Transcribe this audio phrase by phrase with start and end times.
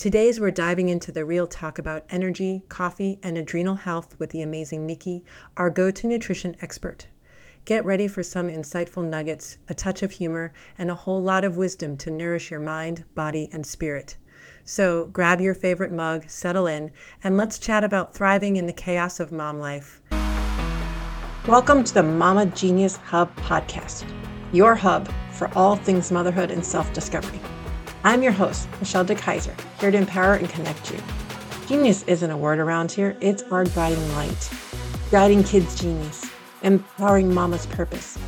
[0.00, 4.40] Today's we're diving into the real talk about energy, coffee, and adrenal health with the
[4.40, 5.22] amazing Nikki,
[5.58, 7.06] our go to nutrition expert.
[7.66, 11.58] Get ready for some insightful nuggets, a touch of humor, and a whole lot of
[11.58, 14.16] wisdom to nourish your mind, body, and spirit.
[14.64, 16.92] So grab your favorite mug, settle in,
[17.22, 20.00] and let's chat about thriving in the chaos of mom life.
[21.46, 24.10] Welcome to the Mama Genius Hub podcast,
[24.50, 27.38] your hub for all things motherhood and self discovery.
[28.02, 30.98] I'm your host, Michelle DeKaiser, here to empower and connect you.
[31.66, 34.50] Genius isn't a word around here, it's our guiding light,
[35.10, 36.24] guiding kids' genius,
[36.62, 38.18] empowering mama's purpose,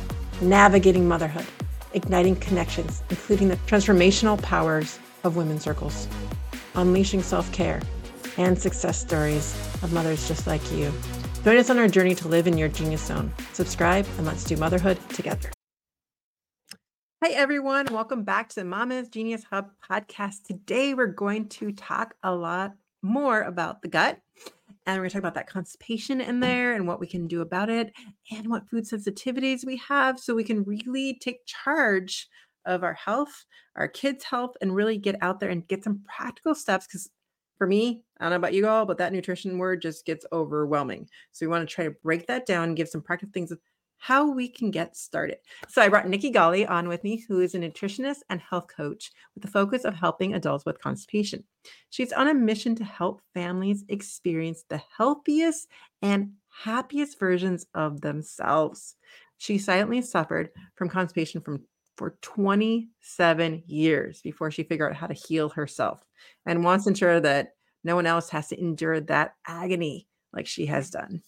[0.41, 1.47] navigating motherhood,
[1.93, 6.07] igniting connections, including the transformational powers of women's circles,
[6.75, 7.81] unleashing self care,
[8.37, 10.93] and success stories of mothers just like you.
[11.43, 13.33] Join us on our journey to live in your genius zone.
[13.53, 15.51] Subscribe and let's do motherhood together.
[17.23, 20.43] Hey everyone, welcome back to the Mama's Genius Hub podcast.
[20.43, 24.19] Today we're going to talk a lot more about the gut
[24.85, 27.39] and we're going to talk about that constipation in there and what we can do
[27.39, 27.93] about it
[28.29, 32.27] and what food sensitivities we have so we can really take charge
[32.65, 33.45] of our health,
[33.77, 37.09] our kids' health, and really get out there and get some practical steps because
[37.57, 41.07] for me, I don't know about you all, but that nutrition word just gets overwhelming.
[41.31, 43.53] So we want to try to break that down and give some practical things
[44.03, 45.37] how we can get started.
[45.69, 49.13] So I brought Nikki Golly on with me, who is a nutritionist and health coach
[49.33, 51.45] with the focus of helping adults with constipation.
[51.89, 55.69] She's on a mission to help families experience the healthiest
[56.01, 58.95] and happiest versions of themselves.
[59.37, 61.61] She silently suffered from constipation from
[61.95, 66.01] for 27 years before she figured out how to heal herself
[66.45, 67.53] and wants to ensure that
[67.85, 71.21] no one else has to endure that agony like she has done.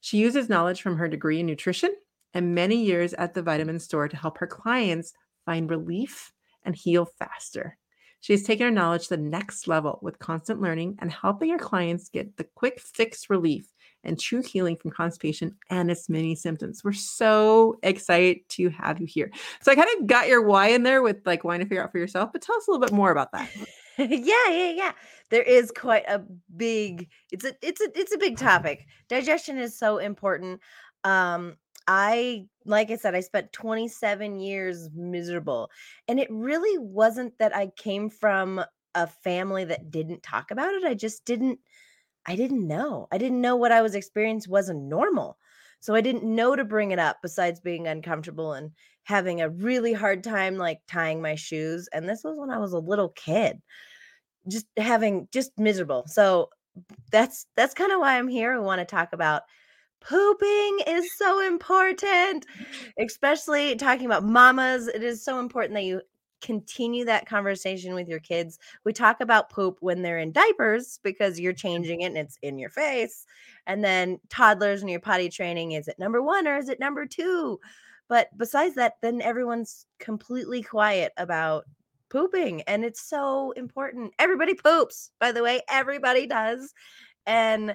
[0.00, 1.94] She uses knowledge from her degree in nutrition
[2.32, 5.12] and many years at the vitamin store to help her clients
[5.44, 6.32] find relief
[6.64, 7.78] and heal faster.
[8.20, 11.58] She has taken her knowledge to the next level with constant learning and helping her
[11.58, 13.66] clients get the quick fix relief
[14.02, 16.82] and true healing from constipation and its many symptoms.
[16.82, 19.30] We're so excited to have you here.
[19.60, 21.92] So I kind of got your why in there with like wanting to figure out
[21.92, 23.50] for yourself, but tell us a little bit more about that.
[23.98, 24.92] yeah, yeah, yeah.
[25.30, 26.22] There is quite a
[26.56, 28.86] big it's a it's a it's a big topic.
[29.08, 30.60] Digestion is so important.
[31.04, 31.56] Um
[31.86, 35.70] I like I said I spent 27 years miserable
[36.08, 40.84] and it really wasn't that I came from a family that didn't talk about it.
[40.84, 41.58] I just didn't
[42.26, 43.08] I didn't know.
[43.12, 45.38] I didn't know what I was experiencing wasn't normal.
[45.84, 48.70] So I didn't know to bring it up besides being uncomfortable and
[49.02, 51.90] having a really hard time like tying my shoes.
[51.92, 53.60] And this was when I was a little kid,
[54.48, 56.04] just having just miserable.
[56.06, 56.48] So
[57.12, 58.54] that's that's kind of why I'm here.
[58.54, 59.42] I want to talk about
[60.00, 62.46] pooping is so important,
[62.98, 64.88] especially talking about mamas.
[64.88, 66.00] It is so important that you
[66.44, 68.58] continue that conversation with your kids.
[68.84, 71.68] We talk about poop when they're in diapers because you're mm-hmm.
[71.68, 73.24] changing it and it's in your face.
[73.66, 77.06] And then toddlers and your potty training is it number one or is it number
[77.06, 77.58] two?
[78.08, 81.64] But besides that, then everyone's completely quiet about
[82.10, 82.60] pooping.
[82.62, 84.12] And it's so important.
[84.18, 86.74] Everybody poops, by the way, everybody does.
[87.24, 87.74] And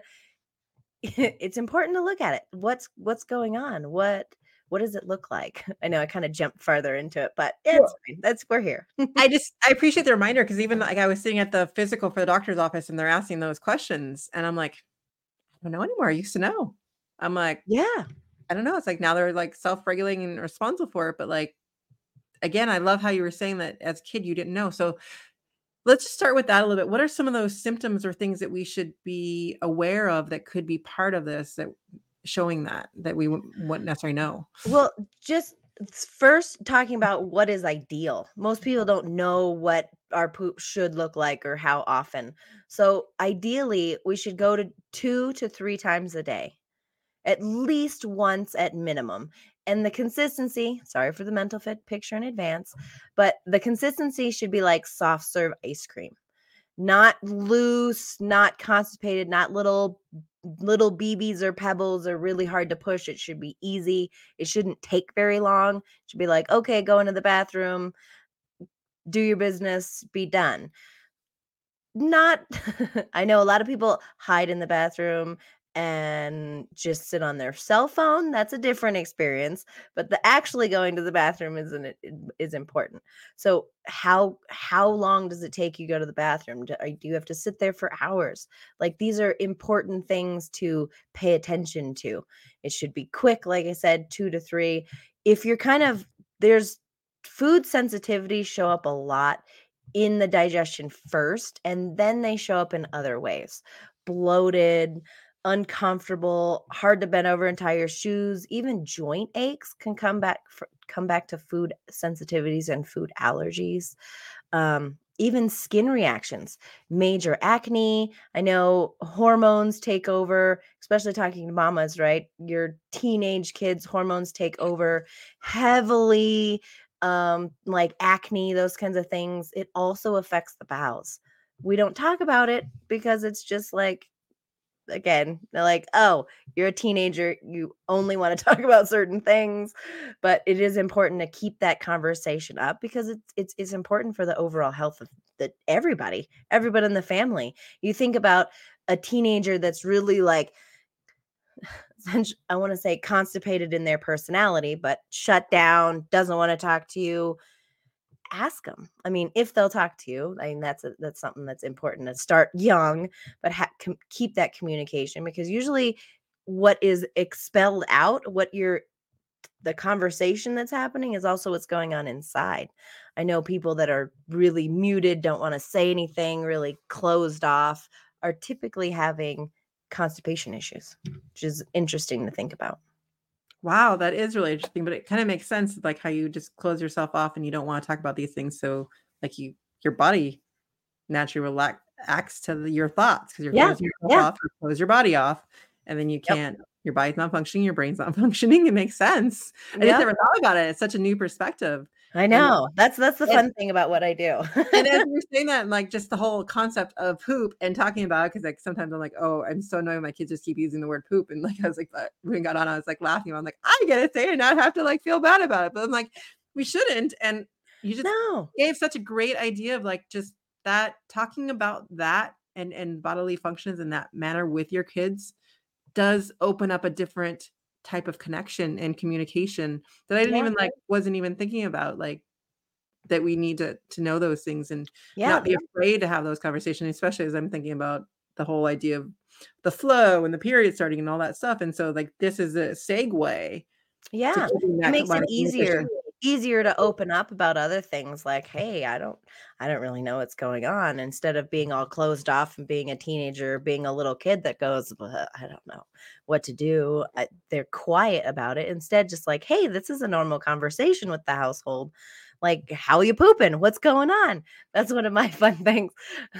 [1.01, 2.41] it's important to look at it.
[2.51, 3.89] What's what's going on?
[3.89, 4.27] What
[4.69, 5.65] what does it look like?
[5.83, 8.19] I know I kind of jumped farther into it, but it's fine.
[8.21, 8.87] That's we're here.
[9.17, 12.09] I just I appreciate the reminder because even like I was sitting at the physical
[12.09, 15.83] for the doctor's office and they're asking those questions, and I'm like, I don't know
[15.83, 16.09] anymore.
[16.09, 16.75] I used to know.
[17.19, 18.05] I'm like, yeah,
[18.49, 18.77] I don't know.
[18.77, 21.55] It's like now they're like self-regulating and responsible for it, but like
[22.41, 24.69] again, I love how you were saying that as a kid you didn't know.
[24.69, 24.97] So
[25.85, 26.89] let's just start with that a little bit.
[26.89, 30.45] What are some of those symptoms or things that we should be aware of that
[30.45, 31.67] could be part of this that
[32.25, 33.83] showing that that we wouldn't mm.
[33.83, 34.47] necessarily know?
[34.65, 34.91] Well,
[35.23, 35.55] just
[35.93, 38.27] first talking about what is ideal.
[38.35, 42.33] Most people don't know what our poop should look like or how often.
[42.67, 46.55] So, ideally, we should go to 2 to 3 times a day.
[47.25, 49.29] At least once at minimum.
[49.67, 52.73] And the consistency, sorry for the mental fit picture in advance,
[53.15, 56.15] but the consistency should be like soft serve ice cream.
[56.77, 59.99] Not loose, not constipated, not little
[60.43, 63.07] little BBs or pebbles are really hard to push.
[63.07, 64.09] It should be easy.
[64.37, 65.77] It shouldn't take very long.
[65.77, 67.93] It should be like, okay, go into the bathroom,
[69.09, 70.71] do your business, be done.
[71.95, 72.41] Not,
[73.13, 75.37] I know a lot of people hide in the bathroom
[75.79, 79.65] and just sit on their cell phone that's a different experience
[79.95, 81.93] but the actually going to the bathroom is an,
[82.39, 83.01] is important.
[83.35, 86.65] So how how long does it take you to go to the bathroom?
[86.65, 88.47] Do, do you have to sit there for hours?
[88.79, 92.23] Like these are important things to pay attention to.
[92.63, 94.85] It should be quick like i said 2 to 3
[95.25, 96.05] if you're kind of
[96.39, 96.79] there's
[97.23, 99.43] food sensitivity show up a lot
[99.93, 103.63] in the digestion first and then they show up in other ways.
[104.05, 105.01] Bloated
[105.45, 110.41] uncomfortable hard to bend over and tie your shoes even joint aches can come back
[110.49, 113.95] fr- come back to food sensitivities and food allergies
[114.53, 116.57] um, even skin reactions,
[116.89, 118.11] major acne.
[118.33, 122.27] I know hormones take over, especially talking to mamas, right?
[122.39, 125.05] Your teenage kids' hormones take over
[125.41, 126.61] heavily,
[127.01, 129.51] um, like acne, those kinds of things.
[129.55, 131.19] It also affects the bowels.
[131.61, 134.07] We don't talk about it because it's just like
[134.89, 136.25] again they're like oh
[136.55, 139.73] you're a teenager you only want to talk about certain things
[140.21, 144.25] but it is important to keep that conversation up because it's it's, it's important for
[144.25, 145.09] the overall health of
[145.39, 147.55] the everybody everybody in the family.
[147.81, 148.47] You think about
[148.87, 150.51] a teenager that's really like
[152.49, 156.87] I want to say constipated in their personality, but shut down, doesn't want to talk
[156.89, 157.37] to you,
[158.31, 158.89] ask them.
[159.05, 162.07] I mean, if they'll talk to you, I mean that's a, that's something that's important
[162.07, 163.09] to start young,
[163.41, 165.97] but ha- com- keep that communication because usually
[166.45, 168.81] what is expelled out, what you're
[169.61, 172.69] the conversation that's happening is also what's going on inside.
[173.17, 177.89] I know people that are really muted, don't want to say anything, really closed off,
[178.23, 179.51] are typically having
[179.91, 182.79] constipation issues, which is interesting to think about.
[183.61, 186.55] Wow, that is really interesting, but it kind of makes sense like how you just
[186.55, 188.59] close yourself off and you don't want to talk about these things.
[188.59, 188.89] So
[189.21, 189.53] like you
[189.83, 190.41] your body
[191.09, 194.27] naturally relax acts to the, your thoughts because you're Yeah, closing yourself yeah.
[194.27, 195.45] off, you close your body off,
[195.87, 198.67] and then you can't your body's not functioning, your brain's not functioning.
[198.67, 199.51] It makes sense.
[199.73, 200.69] I just never thought about it.
[200.69, 201.87] It's such a new perspective.
[202.15, 202.69] I And know.
[202.75, 204.41] That's that's the and fun thing about what I do.
[204.55, 208.03] and as you're saying that, and like just the whole concept of poop and talking
[208.03, 210.57] about it, because like sometimes I'm like, oh, I'm so annoyed my kids just keep
[210.57, 211.29] using the word poop.
[211.29, 211.89] And like I was like,
[212.21, 213.33] when we got on, I was like laughing.
[213.33, 215.67] I'm like, I get to say it and not have to like feel bad about
[215.67, 215.73] it.
[215.73, 216.11] But I'm like,
[216.55, 217.13] we shouldn't.
[217.21, 217.45] And
[217.83, 218.49] you just no.
[218.57, 220.33] gave such a great idea of like just
[220.65, 225.33] that talking about that and and bodily functions in that manner with your kids
[225.93, 227.49] does open up a different
[227.89, 230.41] type of connection and communication that I didn't Yeah.
[230.41, 232.21] even like wasn't even thinking about like
[233.09, 235.29] that we need to to know those things and Yeah.
[235.29, 238.05] not be afraid to have those conversations especially as I'm thinking about
[238.37, 239.11] the whole idea of
[239.63, 242.55] the flow and the period starting and all that stuff and so like this is
[242.55, 243.65] a segue
[244.11, 244.47] Yeah.
[244.83, 245.87] It makes it easier
[246.21, 249.17] easier to open up about other things like, hey, I don't
[249.59, 252.91] I don't really know what's going on instead of being all closed off and being
[252.91, 255.83] a teenager, being a little kid that goes, I don't know
[256.25, 257.05] what to do.
[257.17, 258.67] I, they're quiet about it.
[258.69, 261.91] Instead, just like, hey, this is a normal conversation with the household.
[262.41, 263.59] Like, how you pooping?
[263.59, 264.43] What's going on?
[264.73, 265.93] That's one of my fun things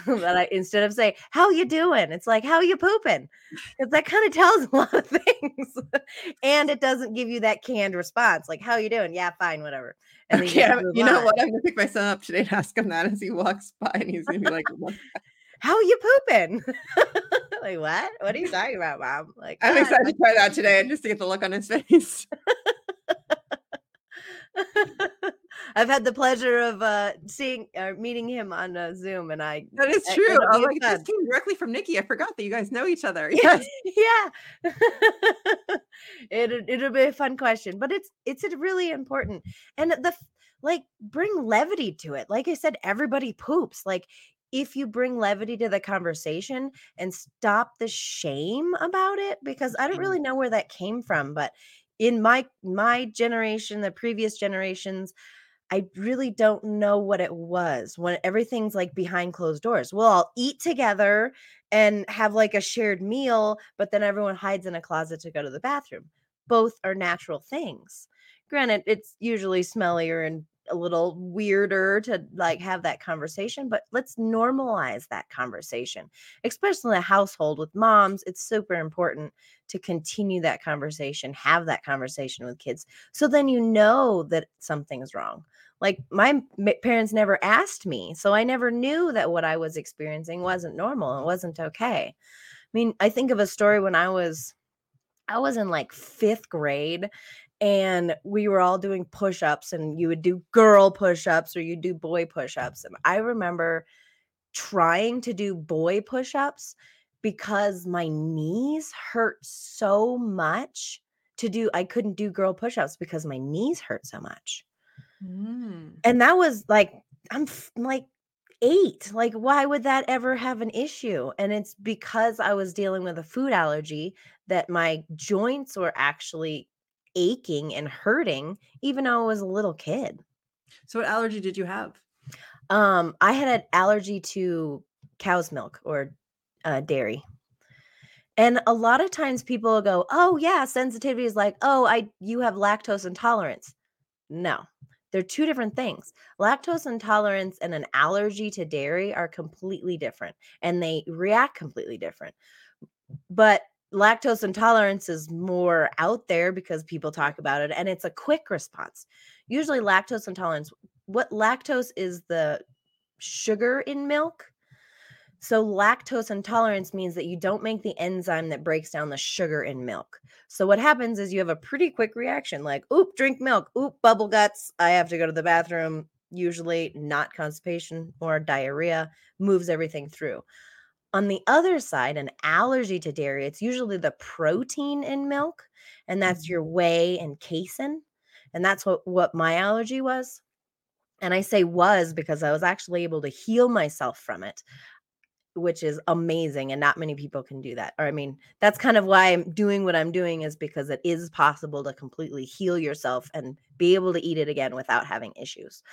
[0.06, 2.12] that I instead of say, how you doing?
[2.12, 3.30] It's like, how you pooping?
[3.78, 5.74] Because that kind of tells a lot of things.
[6.44, 9.14] and it doesn't give you that canned response, like, how you doing?
[9.14, 9.96] Yeah, fine, whatever.
[10.30, 11.26] And you Okay, move you know on.
[11.26, 11.40] what?
[11.42, 13.92] I'm gonna pick my son up today and ask him that as he walks by,
[13.96, 14.66] and he's gonna be like?
[15.62, 15.98] How you
[16.28, 16.64] pooping?
[17.62, 18.12] like, what?
[18.22, 19.34] What are you talking about, mom?
[19.36, 21.52] Like, "I'm "Ah, excited to try that today, and just to get the look on
[21.52, 22.28] his face."
[25.76, 29.66] I've had the pleasure of uh seeing or meeting him on uh, Zoom, and I
[29.74, 30.38] That is true.
[30.52, 31.98] I'm be like, this came directly from Nikki.
[32.00, 33.32] I forgot that you guys know each other.
[33.44, 33.66] Yes.
[33.86, 34.30] yeah
[36.32, 39.44] it it'll be a fun question but it's it's really important
[39.78, 40.14] and the
[40.62, 44.06] like bring levity to it like i said everybody poops like
[44.52, 49.88] if you bring levity to the conversation and stop the shame about it because i
[49.88, 50.02] don't Mhm.
[50.02, 51.54] really know where that came from but
[52.00, 55.14] in my my generation the previous generations
[55.72, 59.94] I really don't know what it was when everything's like behind closed doors.
[59.94, 61.34] We'll all eat together
[61.72, 65.42] and have like a shared meal, but then everyone hides in a closet to go
[65.42, 66.06] to the bathroom.
[66.48, 68.08] Both are natural things.
[68.50, 74.16] Granted, it's usually smellier and a little weirder to like have that conversation, but let's
[74.16, 76.10] normalize that conversation,
[76.44, 78.24] especially in a household with moms.
[78.28, 79.34] It's super important
[79.70, 82.86] to continue that conversation, have that conversation with kids.
[83.12, 85.46] So then you know that something's wrong.
[85.82, 86.42] Like my
[86.84, 91.16] parents never asked me, so I never knew that what I was experiencing wasn't normal
[91.16, 92.14] and wasn't okay.
[92.14, 94.54] I mean, I think of a story when I was
[95.30, 97.10] I was in like 5th grade
[97.62, 101.94] and we were all doing push-ups and you would do girl push-ups or you'd do
[101.94, 103.86] boy push-ups and I remember
[104.54, 106.76] trying to do boy push-ups
[107.22, 111.02] because my knees hurt so much
[111.38, 114.66] to do I couldn't do girl push-ups because my knees hurt so much.
[115.24, 115.94] Mm.
[116.04, 116.94] And that was like
[117.32, 118.06] I'm f- like
[118.62, 119.12] 8.
[119.14, 121.32] Like why would that ever have an issue?
[121.38, 124.16] And it's because I was dealing with a food allergy
[124.48, 126.68] that my joints were actually
[127.16, 130.20] aching and hurting even though I was a little kid.
[130.88, 132.00] So, what allergy did you have?
[132.70, 134.84] Um, I had an allergy to
[135.18, 136.12] cow's milk or
[136.66, 137.24] uh, dairy.
[138.38, 142.40] And a lot of times people go, "Oh yeah, sensitivity is like, oh, I you
[142.40, 143.74] have lactose intolerance."
[144.30, 144.64] No.
[145.12, 146.14] They're two different things.
[146.40, 152.36] Lactose intolerance and an allergy to dairy are completely different and they react completely different.
[153.30, 158.10] But lactose intolerance is more out there because people talk about it and it's a
[158.10, 159.06] quick response.
[159.48, 160.72] Usually lactose intolerance
[161.06, 162.62] what lactose is the
[163.18, 164.46] sugar in milk
[165.42, 169.64] so, lactose intolerance means that you don't make the enzyme that breaks down the sugar
[169.64, 170.20] in milk.
[170.50, 173.96] So, what happens is you have a pretty quick reaction like, oop, drink milk, oop,
[174.02, 176.08] bubble guts, I have to go to the bathroom.
[176.30, 180.44] Usually, not constipation or diarrhea moves everything through.
[181.14, 185.68] On the other side, an allergy to dairy, it's usually the protein in milk,
[186.08, 186.50] and that's Mhm.
[186.50, 188.04] your whey and casein.
[188.54, 190.42] And that's what, what my allergy was.
[191.22, 194.64] And I say was because I was actually able to heal myself from it
[195.56, 197.94] which is amazing and not many people can do that.
[198.00, 201.02] Or I mean, that's kind of why I'm doing what I'm doing is because it
[201.04, 205.34] is possible to completely heal yourself and be able to eat it again without having
[205.36, 205.84] issues.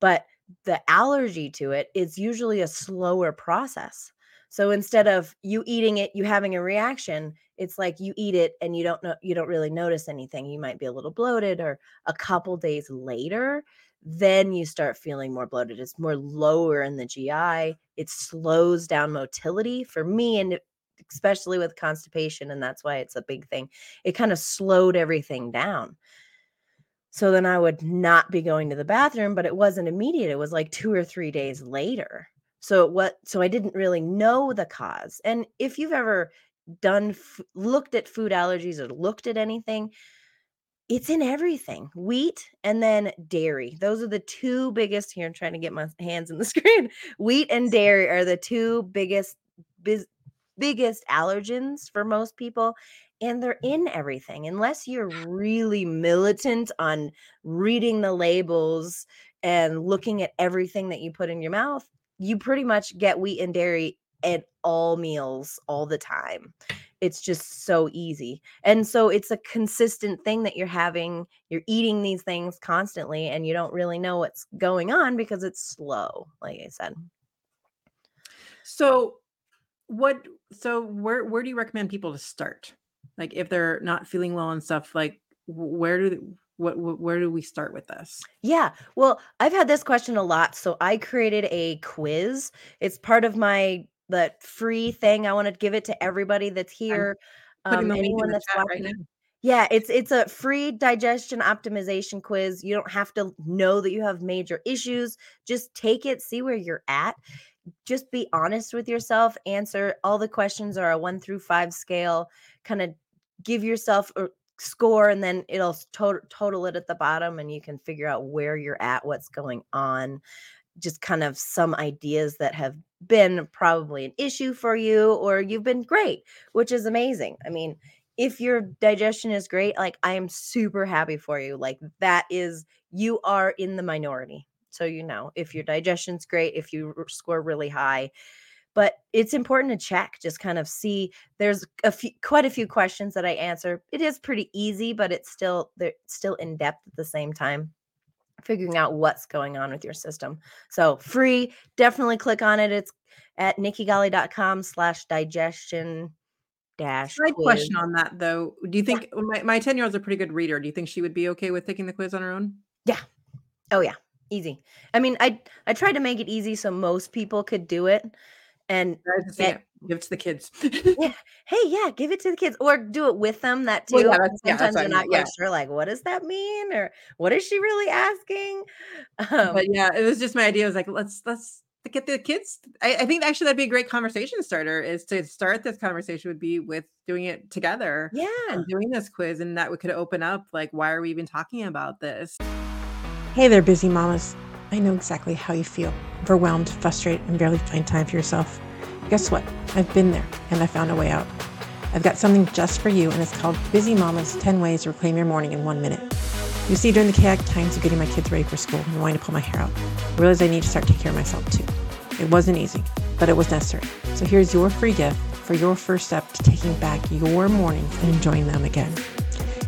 [0.00, 0.26] But
[0.64, 4.12] the allergy to it is usually a slower process.
[4.52, 8.52] So instead of you eating it, you having a reaction, it's like you eat it
[8.60, 10.44] and you don't know you don't really notice anything.
[10.44, 13.64] You might be a little bloated or a couple days later
[14.04, 15.78] then you start feeling more bloated.
[15.78, 17.78] It's more lower in the GI.
[17.96, 20.58] It slows down motility for me, and
[21.10, 22.50] especially with constipation.
[22.50, 23.68] And that's why it's a big thing.
[24.04, 25.96] It kind of slowed everything down.
[27.10, 30.30] So then I would not be going to the bathroom, but it wasn't immediate.
[30.30, 32.28] It was like two or three days later.
[32.62, 33.18] So what?
[33.24, 35.20] So I didn't really know the cause.
[35.24, 36.30] And if you've ever
[36.80, 37.16] done
[37.56, 39.90] looked at food allergies or looked at anything,
[40.88, 41.88] it's in everything.
[41.96, 43.76] Wheat and then dairy.
[43.80, 46.88] Those are the two biggest here I'm trying to get my hands in the screen.
[47.18, 49.36] Wheat and dairy are the two biggest
[49.82, 50.06] biz,
[50.56, 52.74] biggest allergens for most people
[53.20, 57.10] and they're in everything unless you're really militant on
[57.42, 59.06] reading the labels
[59.42, 61.88] and looking at everything that you put in your mouth
[62.22, 66.52] you pretty much get wheat and dairy at all meals all the time
[67.02, 68.40] it's just so easy.
[68.62, 71.26] And so it's a consistent thing that you're having.
[71.50, 75.60] You're eating these things constantly and you don't really know what's going on because it's
[75.60, 76.94] slow, like I said.
[78.62, 79.16] So
[79.88, 82.72] what so where where do you recommend people to start?
[83.18, 87.30] Like if they're not feeling well and stuff, like where do they, what, where do
[87.30, 88.22] we start with this?
[88.42, 88.70] Yeah.
[88.96, 92.50] Well, I've had this question a lot, so I created a quiz.
[92.80, 95.26] It's part of my the free thing.
[95.26, 97.16] I want to give it to everybody that's here.
[97.64, 98.84] Um, anyone that's watching.
[98.84, 98.94] Right
[99.42, 102.62] yeah, it's it's a free digestion optimization quiz.
[102.62, 105.18] You don't have to know that you have major issues.
[105.46, 107.16] Just take it, see where you're at.
[107.84, 109.36] Just be honest with yourself.
[109.44, 112.28] Answer all the questions are a 1 through 5 scale.
[112.64, 112.94] Kind of
[113.42, 114.28] give yourself a
[114.62, 118.26] score and then it'll total total it at the bottom and you can figure out
[118.26, 120.20] where you're at, what's going on
[120.78, 122.74] just kind of some ideas that have
[123.06, 127.36] been probably an issue for you or you've been great, which is amazing.
[127.44, 127.76] I mean,
[128.16, 131.56] if your digestion is great, like I am super happy for you.
[131.56, 134.46] Like that is you are in the minority.
[134.70, 138.10] So you know, if your digestion's great, if you score really high,
[138.74, 142.66] but it's important to check just kind of see there's a few quite a few
[142.66, 146.80] questions that i answer it is pretty easy but it's still they're still in depth
[146.86, 147.72] at the same time
[148.44, 150.38] figuring out what's going on with your system.
[150.70, 152.72] So free, definitely click on it.
[152.72, 152.92] It's
[153.38, 156.10] at nikkigolly.com slash digestion
[156.78, 157.16] dash.
[157.16, 158.54] Side question on that though.
[158.68, 159.42] Do you think yeah.
[159.42, 160.58] my 10 year old's a pretty good reader?
[160.60, 162.54] Do you think she would be okay with taking the quiz on her own?
[162.84, 163.00] Yeah.
[163.70, 163.94] Oh yeah.
[164.30, 164.62] Easy.
[164.94, 168.02] I mean, I I tried to make it easy so most people could do it.
[168.68, 168.96] And
[169.36, 170.50] get, give it to the kids.
[170.62, 171.12] yeah.
[171.46, 173.64] Hey, yeah, give it to the kids or do it with them.
[173.64, 173.96] That too.
[173.96, 174.04] Well,
[174.44, 176.72] yeah, Sometimes yeah, you're not quite sure, like, what does that mean?
[176.72, 178.64] Or what is she really asking?
[179.30, 180.64] Um, but yeah, it was just my idea.
[180.64, 182.58] I was like, let's let's get the kids.
[182.80, 184.80] I, I, think actually that'd be a great conversation starter.
[184.80, 188.10] Is to start this conversation would be with doing it together.
[188.12, 191.10] Yeah, and doing this quiz, and that we could open up like, why are we
[191.10, 192.36] even talking about this?
[193.34, 194.36] Hey there, busy mamas.
[194.72, 198.58] I know exactly how you feel overwhelmed, frustrated, and barely find time for yourself.
[199.10, 199.44] Guess what?
[199.74, 201.26] I've been there and I found a way out.
[201.92, 205.18] I've got something just for you, and it's called Busy Mama's 10 Ways to Reclaim
[205.18, 206.00] Your Morning in One Minute.
[206.70, 209.18] You see, during the chaotic times of getting my kids ready for school and wanting
[209.18, 211.44] to pull my hair out, I realized I need to start taking care of myself
[211.50, 211.66] too.
[212.22, 212.82] It wasn't easy,
[213.18, 213.84] but it was necessary.
[214.14, 218.14] So here's your free gift for your first step to taking back your mornings and
[218.14, 218.94] enjoying them again.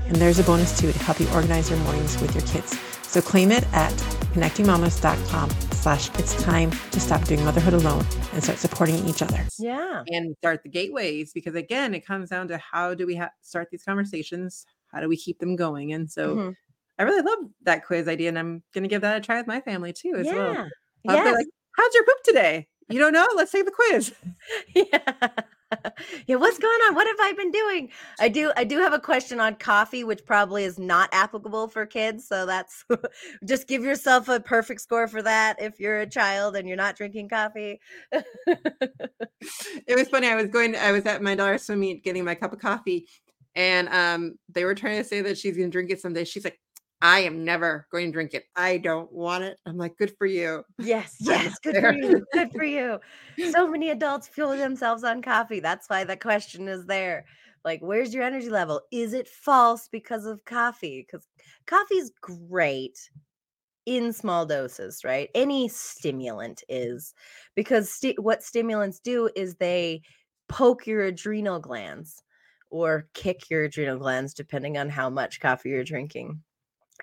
[0.07, 2.94] And there's a bonus too to help you organize your mornings with your kids.
[3.15, 3.93] So claim it at
[4.35, 9.39] connectingmamas.com slash it's time to stop doing motherhood alone and start supporting each other.
[9.57, 10.03] Yeah.
[10.09, 13.69] and start the gateways because again it comes down to how do we ha- start
[13.71, 16.57] these conversations how do we keep them going and so Mhm.
[16.99, 19.61] i really love that quiz idea and i'm gonna give that a try with my
[19.61, 20.69] family too as well Yeah.
[21.09, 21.35] I'll Yes.
[21.37, 24.13] like how's your poop today you don't know let's take the quiz
[24.75, 25.29] yeah.
[26.27, 26.95] yeah what's going on?
[26.95, 27.91] What have i been doing?
[28.21, 31.87] I do i do have a question on coffee which probably is not applicable for
[31.87, 32.85] kids so that's
[33.47, 36.97] just give yourself a perfect score for that if you're a child and you're not
[36.97, 37.81] drinking coffee.
[39.87, 42.35] It was funny i was going i was at my daughter's swim meet getting my
[42.35, 43.07] cup of coffee
[43.55, 46.25] and um they were trying to say that she's gonna drink it someday.
[46.25, 46.59] She's like
[47.05, 48.47] i am never going to drink it.
[48.57, 49.59] I don't want it.
[49.67, 50.65] I'm like good for you.
[50.79, 52.99] Yes yes good for you good for you.
[53.53, 55.61] So many adults fuel themselves on coffee.
[55.61, 57.27] That's why the question is there.
[57.63, 58.81] Like where's your energy level?
[58.91, 61.07] Is it false because of coffee?
[61.07, 61.29] Because
[61.67, 62.99] coffee's great
[63.85, 65.29] in small doses right?
[65.35, 67.13] Any stimulant is
[67.55, 70.01] because sti- what stimulants do is they
[70.49, 72.23] poke your adrenal glands
[72.71, 76.41] or kick your adrenal glands depending on how much coffee you're drinking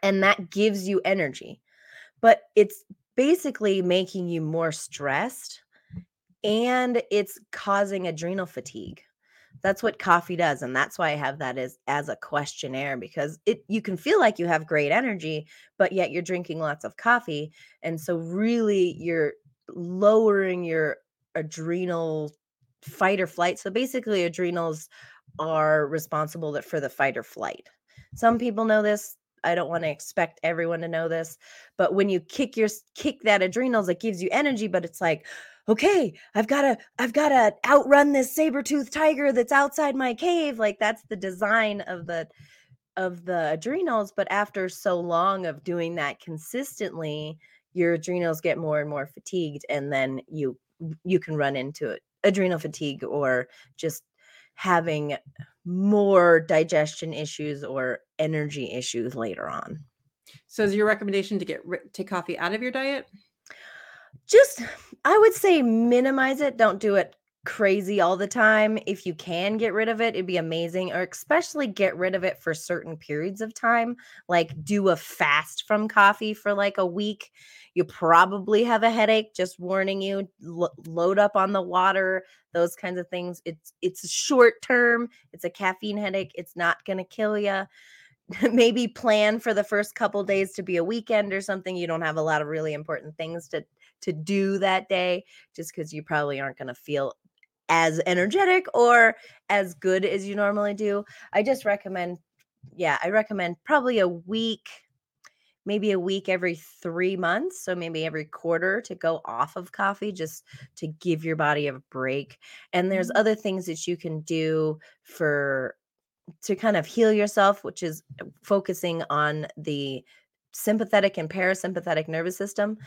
[0.03, 1.61] and that gives you energy
[2.21, 2.83] but it's
[3.15, 5.61] basically making you more stressed
[6.43, 9.01] and it's causing adrenal fatigue.
[9.61, 13.37] That's what coffee does and that's why i have that as as a questionnaire because
[13.45, 15.45] it you can feel like you have great energy
[15.77, 17.51] but yet you're drinking lots of coffee
[17.83, 19.33] and so really you're
[19.75, 20.97] lowering your
[21.35, 22.31] adrenal
[22.81, 23.59] fight or flight.
[23.59, 24.89] So basically adrenals
[25.39, 27.67] are responsible for the fight or flight.
[28.15, 31.37] Some people know this i don't want to expect everyone to know this
[31.77, 35.25] but when you kick your kick that adrenals it gives you energy but it's like
[35.67, 40.59] okay i've got to i've got to outrun this saber-toothed tiger that's outside my cave.
[40.59, 42.27] Like that's the design of the
[42.97, 47.37] of the adrenals but after so long of doing that consistently
[47.73, 50.57] your adrenals get more and more fatigued and then you
[51.05, 54.03] you can run into it adrenal fatigue or just
[54.55, 55.15] having
[55.65, 59.83] more digestion issues or energy issues later on.
[60.47, 61.61] So is your recommendation to get
[61.93, 63.07] take coffee out of your diet?
[64.27, 64.61] Just
[65.03, 69.57] i would say minimize it don't do it crazy all the time if you can
[69.57, 72.95] get rid of it it'd be amazing or especially get rid of it for certain
[72.95, 73.95] periods of time
[74.27, 77.31] like do a fast from coffee for like a week
[77.73, 82.23] you probably have a headache just warning you lo- load up on the water
[82.53, 86.97] those kinds of things it's it's short term it's a caffeine headache it's not going
[86.97, 87.63] to kill you
[88.53, 92.03] maybe plan for the first couple days to be a weekend or something you don't
[92.03, 93.65] have a lot of really important things to
[94.01, 95.23] to do that day
[95.55, 97.13] just because you probably aren't going to feel
[97.71, 99.17] as energetic or
[99.49, 101.05] as good as you normally do.
[101.33, 102.19] I just recommend
[102.75, 104.69] yeah i recommend probably a week
[105.65, 110.11] maybe a week every three months so maybe every quarter to go off of coffee
[110.11, 110.43] just
[110.75, 112.39] to give your body a break.
[112.73, 113.15] And there's Mhm.
[113.15, 115.77] other things that you can do for
[116.43, 118.03] to kind of heal yourself which is
[118.43, 120.03] focusing on the
[120.53, 122.77] sympathetic and parasympathetic nervous system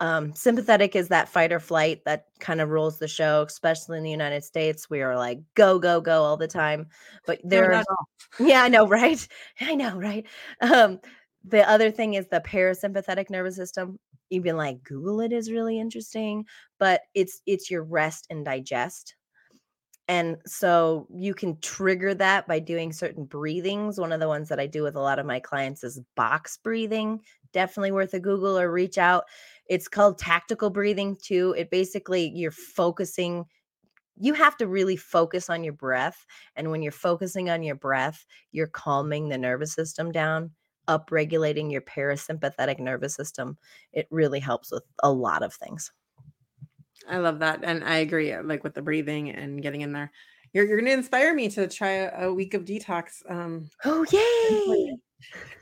[0.00, 4.04] um sympathetic is that fight or flight that kind of rules the show especially in
[4.04, 6.86] the united states we are like go go go all the time
[7.26, 8.08] but there not are at all.
[8.46, 9.26] yeah i know right?
[9.60, 10.26] I know right?
[10.60, 11.00] Um
[11.44, 13.98] the other thing is the parasympathetic nervous system
[14.30, 16.44] you've like google it is really interesting
[16.78, 19.14] but it's it's your rest and digest
[20.08, 23.98] and so you can trigger that by doing certain breathings.
[23.98, 26.58] One of the ones that I do with a lot of my clients is box
[26.58, 27.20] breathing.
[27.52, 29.24] Definitely worth a Google or reach out.
[29.68, 31.54] It's called tactical breathing too.
[31.58, 33.46] It basically you're focusing
[34.18, 36.24] you have to really focus on your breath
[36.56, 40.52] and when you're focusing on your breath, you're calming the nervous system down,
[40.88, 43.58] up regulating your parasympathetic nervous system.
[43.92, 45.92] It really helps with a lot of things.
[47.08, 48.32] I love that, and I agree.
[48.32, 50.10] uh, Like with the breathing and getting in there,
[50.52, 53.28] you're you're going to inspire me to try a, a week of detox.
[53.28, 54.96] Um, Oh, yay!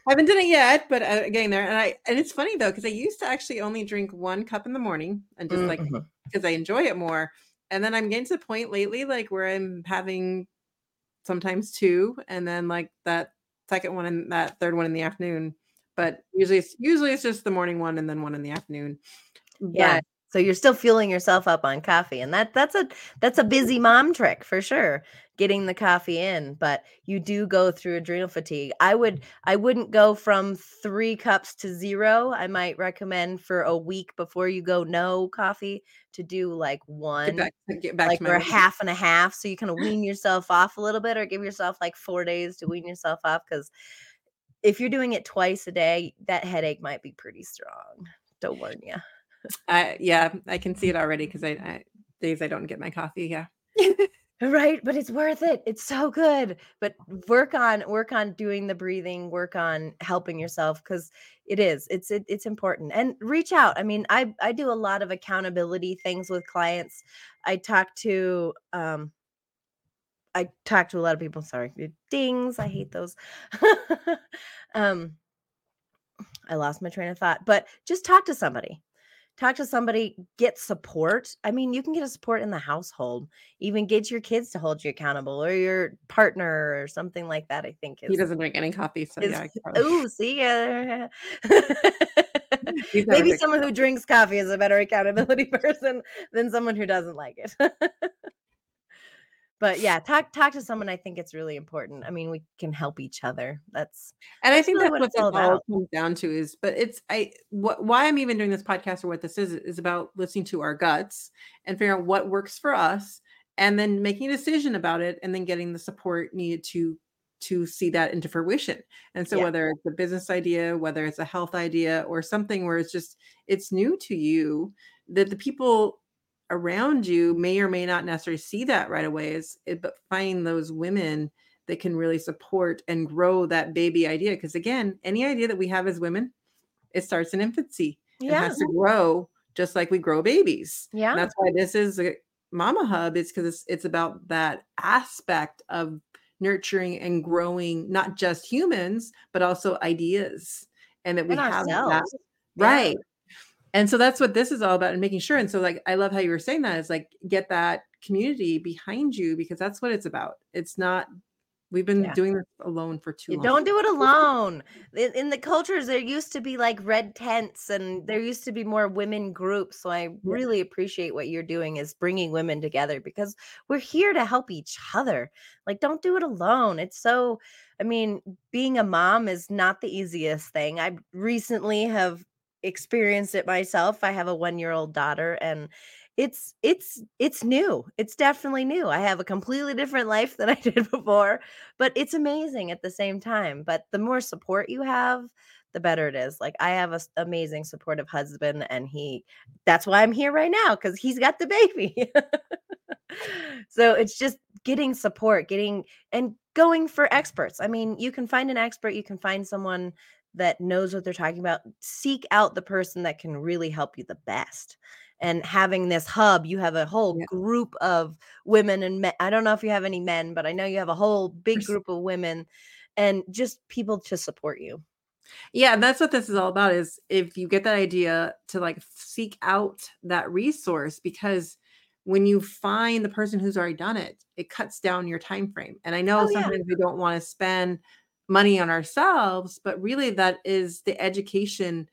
[0.07, 1.67] I haven't done it yet, but uh, getting there.
[1.67, 4.67] And I and it's funny though because I used to actually only drink one cup
[4.67, 5.81] in the morning and just like
[6.25, 7.31] because I enjoy it more.
[7.71, 10.47] And then I'm getting to the point lately, like where I'm having
[11.25, 13.33] sometimes two, and then like that
[13.69, 15.55] second one and that third one in the afternoon.
[15.97, 18.99] But usually, it's usually it's just the morning one and then one in the afternoon.
[19.61, 19.95] Yeah.
[19.97, 22.89] But So you're still fueling yourself up on coffee and that that's a
[23.21, 25.05] that's a busy mom trick for sure
[25.37, 28.73] getting the coffee in but you do go through adrenal fatigue.
[28.81, 32.33] I would I wouldn't go from 3 cups to 0.
[32.33, 36.89] I might recommend for a week before you go no coffee to do like get
[36.97, 39.71] 1 back, uh, get back like or a half and a half so you kind
[39.71, 42.89] of wean yourself off a little bit or give yourself like 4 days to wean
[42.89, 43.71] yourself off cuz
[44.65, 48.09] if you're doing it twice a day that headache might be pretty strong.
[48.41, 48.97] Don't warn you.
[49.69, 51.85] I yeah, I can see it already because I, I
[52.21, 53.27] days I don't get my coffee.
[53.27, 53.47] Yeah.
[54.43, 56.95] right but it's worth it it's so good but
[57.29, 61.11] work on work on doing the breathing work on helping yourself because
[61.47, 64.73] it is it's it, it's important and reach out i mean i i do a
[64.73, 67.05] lot of accountability things with clients
[67.45, 69.13] i talk to um
[70.35, 71.73] i talk to a lot of people sorry
[72.11, 73.15] dings i hate those
[74.75, 75.13] um
[76.49, 78.83] i lost my train of thought but just talk to somebody
[79.39, 81.29] talk to somebody, get support.
[81.43, 83.29] I mean, you can get a support in the household,
[83.61, 87.65] even get your kids to hold you accountable or your partner or something like that.
[87.65, 89.05] I think is, he doesn't drink any coffee.
[89.05, 89.47] So is, yeah.
[89.77, 91.09] Oh, see ya.
[93.07, 97.37] Maybe someone who drinks coffee is a better accountability person than someone who doesn't like
[97.39, 97.55] it
[99.65, 102.71] but yeah talk talk to someone i think it's really important i mean we can
[102.71, 106.15] help each other that's and i think really that's what, it all, all comes down
[106.15, 109.39] to is but it's i what why i'm even doing this podcast or what this
[109.39, 111.31] is is about listening to our guts
[111.65, 113.23] and figuring out what works for us
[113.57, 116.99] and then making a decision about it and then getting the support needed to
[117.41, 118.79] to see that into fruition
[119.15, 119.45] and so yeah.
[119.45, 123.17] whether it's a business idea whether it's a health idea or something where it's just
[123.49, 124.71] it's new to you
[125.09, 126.01] that the people
[126.51, 130.47] around you may or may not necessarily see that right away is it, but find
[130.47, 131.31] those women
[131.67, 135.67] that can really support and grow that baby idea because again any idea that we
[135.67, 136.31] have as women
[136.93, 138.43] it starts in infancy yeah.
[138.43, 140.89] it has to grow just like we grow babies.
[140.93, 141.11] Yeah.
[141.11, 142.15] And that's why this is a
[142.53, 146.01] mama hub it's because it's, it's about that aspect of
[146.39, 150.67] nurturing and growing not just humans but also ideas
[151.05, 152.05] and that we and have that
[152.57, 152.97] right
[153.75, 155.95] and so that's what this is all about and making sure and so like i
[155.95, 159.81] love how you were saying that is like get that community behind you because that's
[159.81, 160.35] what it's about.
[160.53, 161.07] It's not
[161.71, 162.15] we've been yeah.
[162.15, 163.45] doing this alone for too you long.
[163.45, 164.63] don't do it alone.
[164.95, 168.53] In, in, the cultures there used to be like red tents and there used to
[168.53, 173.01] be more women groups so i really appreciate what you're doing is bringing women together
[173.01, 173.35] because
[173.69, 175.31] we're here to help each other.
[175.67, 176.79] Like don't do it alone.
[176.79, 177.41] It's so
[177.81, 178.21] i mean
[178.53, 180.79] being a mom is not the easiest thing.
[180.79, 182.25] I recently have
[182.65, 184.03] experienced it myself.
[184.03, 185.69] I have a 1-year-old daughter and
[186.17, 187.85] it's it's it's new.
[187.99, 188.89] It's definitely new.
[188.89, 191.41] I have a completely different life than I did before,
[191.79, 193.63] but it's amazing at the same time.
[193.65, 195.25] But the more support you have,
[195.73, 196.41] the better it is.
[196.41, 199.25] Like I have a amazing supportive husband and he
[199.67, 202.13] that's why I'm here right now cuz he's got the baby.
[203.69, 207.61] so it's just getting support, getting and going for experts.
[207.61, 209.93] I mean, you can find an expert, you can find someone
[210.35, 214.05] that knows what they're talking about, seek out the person that can really help you
[214.05, 214.77] the best.
[215.21, 217.25] And having this hub, you have a whole yeah.
[217.27, 219.13] group of women and men.
[219.21, 221.29] I don't know if you have any men, but I know you have a whole
[221.29, 222.47] big group of women
[222.97, 224.83] and just people to support you.
[225.53, 228.83] Yeah, that's what this is all about is if you get that idea to like
[228.95, 231.57] seek out that resource because
[232.05, 235.77] when you find the person who's already done it, it cuts down your time frame.
[235.85, 236.65] And I know oh, sometimes yeah.
[236.69, 237.79] we don't want to spend
[238.29, 241.89] money on ourselves but really that is the education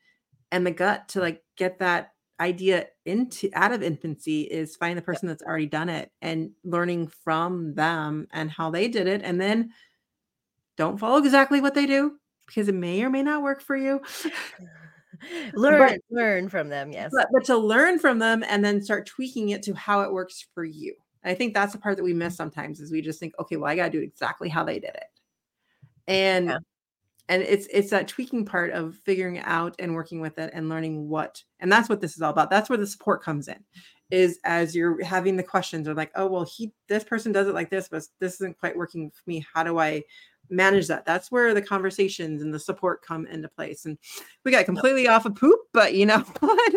[0.50, 5.02] and the gut to like get that idea into out of infancy is find the
[5.02, 9.40] person that's already done it and learning from them and how they did it and
[9.40, 9.70] then
[10.76, 12.12] don't follow exactly what they do
[12.46, 14.00] because it may or may not work for you.
[15.54, 17.12] Learn but, learn from them yes.
[17.14, 20.46] But, but to learn from them and then start tweaking it to how it works
[20.52, 20.96] for you.
[21.24, 22.38] I think that's the part that we miss mm-hmm.
[22.38, 24.90] sometimes is we just think okay well i got to do exactly how they did
[24.90, 25.04] it
[26.06, 26.58] and yeah.
[27.28, 31.08] and it's it's that tweaking part of figuring out and working with it and learning
[31.08, 33.58] what and that's what this is all about that's where the support comes in
[34.10, 37.54] is as you're having the questions or like oh well he this person does it
[37.54, 40.02] like this but this isn't quite working for me how do i
[40.50, 43.96] manage that that's where the conversations and the support come into place and
[44.44, 46.72] we got completely off of poop but you know what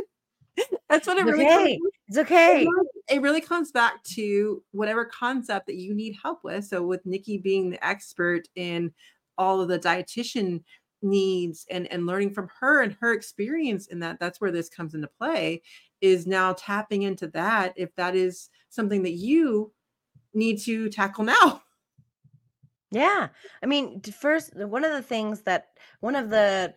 [0.87, 1.77] that's what it really okay.
[1.77, 2.65] Comes, it's okay
[3.09, 7.37] it really comes back to whatever concept that you need help with so with nikki
[7.37, 8.93] being the expert in
[9.37, 10.63] all of the dietitian
[11.01, 14.93] needs and and learning from her and her experience in that that's where this comes
[14.93, 15.61] into play
[16.01, 19.71] is now tapping into that if that is something that you
[20.33, 21.61] need to tackle now.
[22.91, 23.29] Yeah.
[23.63, 25.67] I mean first one of the things that
[25.99, 26.73] one of the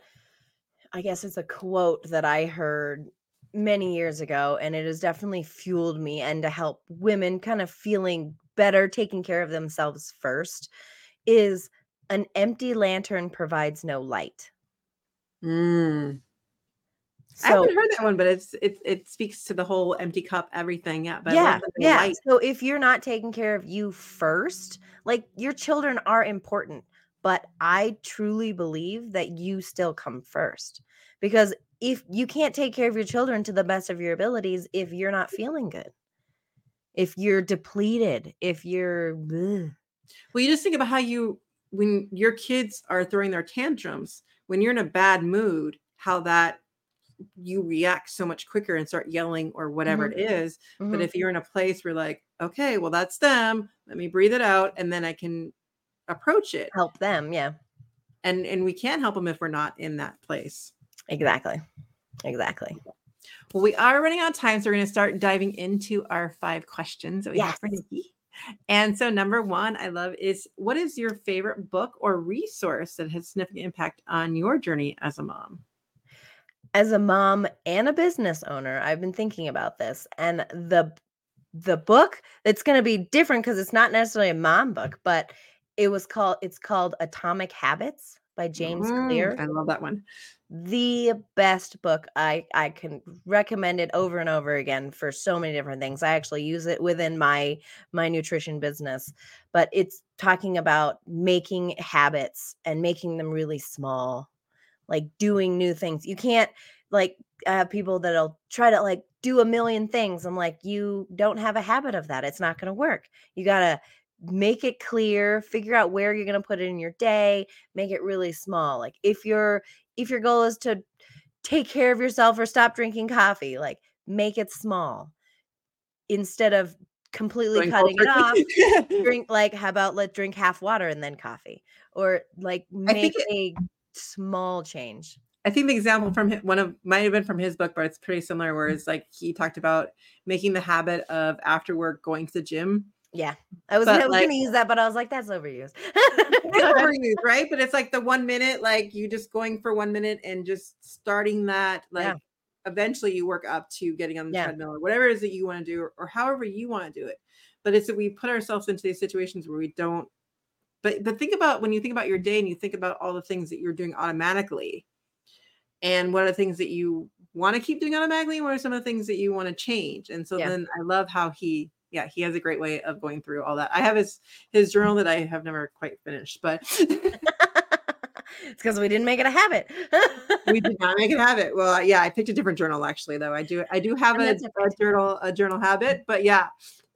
[0.93, 3.09] i guess it's a quote that i heard
[3.53, 7.71] many years ago and it has definitely fueled me and to help women kind of
[7.71, 10.71] feeling better taking care of themselves first
[11.27, 11.71] is
[12.11, 14.51] an empty lantern provides no light.
[15.45, 16.21] Mm.
[17.35, 20.23] So, I haven't heard that one, but it's it it speaks to the whole empty
[20.23, 21.05] cup, everything.
[21.05, 21.97] Yeah, but yeah, yeah.
[21.99, 22.17] Light.
[22.27, 26.83] So if you're not taking care of you first, like your children are important,
[27.23, 30.83] but I truly believe that you still come first
[31.21, 34.67] because if you can't take care of your children to the best of your abilities
[34.73, 35.91] if you're not feeling good
[36.95, 39.71] if you're depleted if you're well
[40.35, 44.73] you just think about how you when your kids are throwing their tantrums when you're
[44.73, 46.61] in a bad mood how that
[47.37, 50.13] you react so much quicker and start yelling or whatever Mhm.
[50.19, 50.59] it is.
[50.81, 50.91] Mhm.
[50.93, 54.33] But if you're in a place where like, okay, well that's them, let me breathe
[54.35, 55.53] it out and then I can
[56.09, 56.71] approach it.
[56.75, 57.55] help them yeah
[58.25, 60.73] And and we can't help them if we're not in that place.
[61.09, 61.61] exactly
[62.25, 62.77] exactly
[63.55, 66.31] Well, we are running out of time, so we're going to start diving into our
[66.41, 68.15] five questions that we have for Nikki.
[68.69, 73.11] And so, number one, I love is what is your favorite book or resource that
[73.11, 75.61] has significant impact on your journey as a mom?
[76.75, 80.93] as a mom and a business owner i've been thinking about this and the
[81.55, 85.33] the book it's going to be different because it's not necessarily a mom book but
[85.77, 90.05] it was called it's called atomic habits by james Mm, clear I love that one.
[90.51, 95.53] The best book i i can recommend it over and over again for so many
[95.53, 96.03] different things.
[96.03, 97.59] I actually use it within my
[97.93, 99.13] my nutrition business
[99.53, 104.31] but it's talking about making habits and making them really small
[104.89, 106.07] like doing new things.
[106.07, 106.51] You can't
[106.91, 110.25] like i have people that'll try to like do a million things.
[110.25, 112.25] I'm like you don't have a habit of that.
[112.25, 113.09] It's not going to work.
[113.35, 113.81] You got to
[114.23, 117.91] make it clear figure out where you're going to put it in your day make
[117.91, 118.79] it really small.
[118.79, 119.63] Like if your
[119.99, 120.83] if your goal is to
[121.43, 125.13] take care of yourself or stop drinking coffee like make it small
[126.09, 126.75] instead of
[127.13, 131.17] completely Going cutting it off drink like how about let drink half water and then
[131.17, 133.55] coffee or like make think a
[133.93, 137.57] small change I think the example from hi- one of might have been from his
[137.57, 138.55] book, but it's pretty similar.
[138.55, 138.75] Where mm.
[138.75, 139.89] it's like he talked about
[140.27, 142.87] making the habit of after work going to the gym.
[143.13, 143.35] Yeah
[143.69, 145.73] i was, But, I was like- gonna use that but i was like that's overused
[146.49, 147.47] overused, right?
[147.51, 150.77] But it's like the one minute, like you just going for one minute and just
[150.85, 151.85] starting that.
[151.91, 152.15] Like Yeah.
[152.67, 154.45] eventually you work up to getting on the Yeah.
[154.45, 156.93] treadmill or whatever it is that you want to do, or, or however you want
[156.93, 157.21] to do it.
[157.65, 160.09] But it's that we put ourselves into these situations where we don't.
[160.83, 163.13] But but think about when you think about your day and you think about all
[163.13, 164.87] the things that you're doing automatically,
[165.83, 168.59] and what are the things that you want to keep doing automatically, and what are
[168.59, 170.09] some of the things that you want to change.
[170.11, 170.49] And so Yeah.
[170.49, 173.57] then I love how he yeah he has a great way of going through all
[173.57, 173.71] that.
[173.73, 174.21] I have his
[174.53, 177.19] his journal that I have never quite finished, but it's
[178.57, 179.71] because we didn't make it a habit
[180.47, 181.55] we did not make it a habit.
[181.55, 183.35] Well, yeah, I picked a different journal actually, though.
[183.35, 186.47] I do I do have a, a journal a journal habit, but yeah,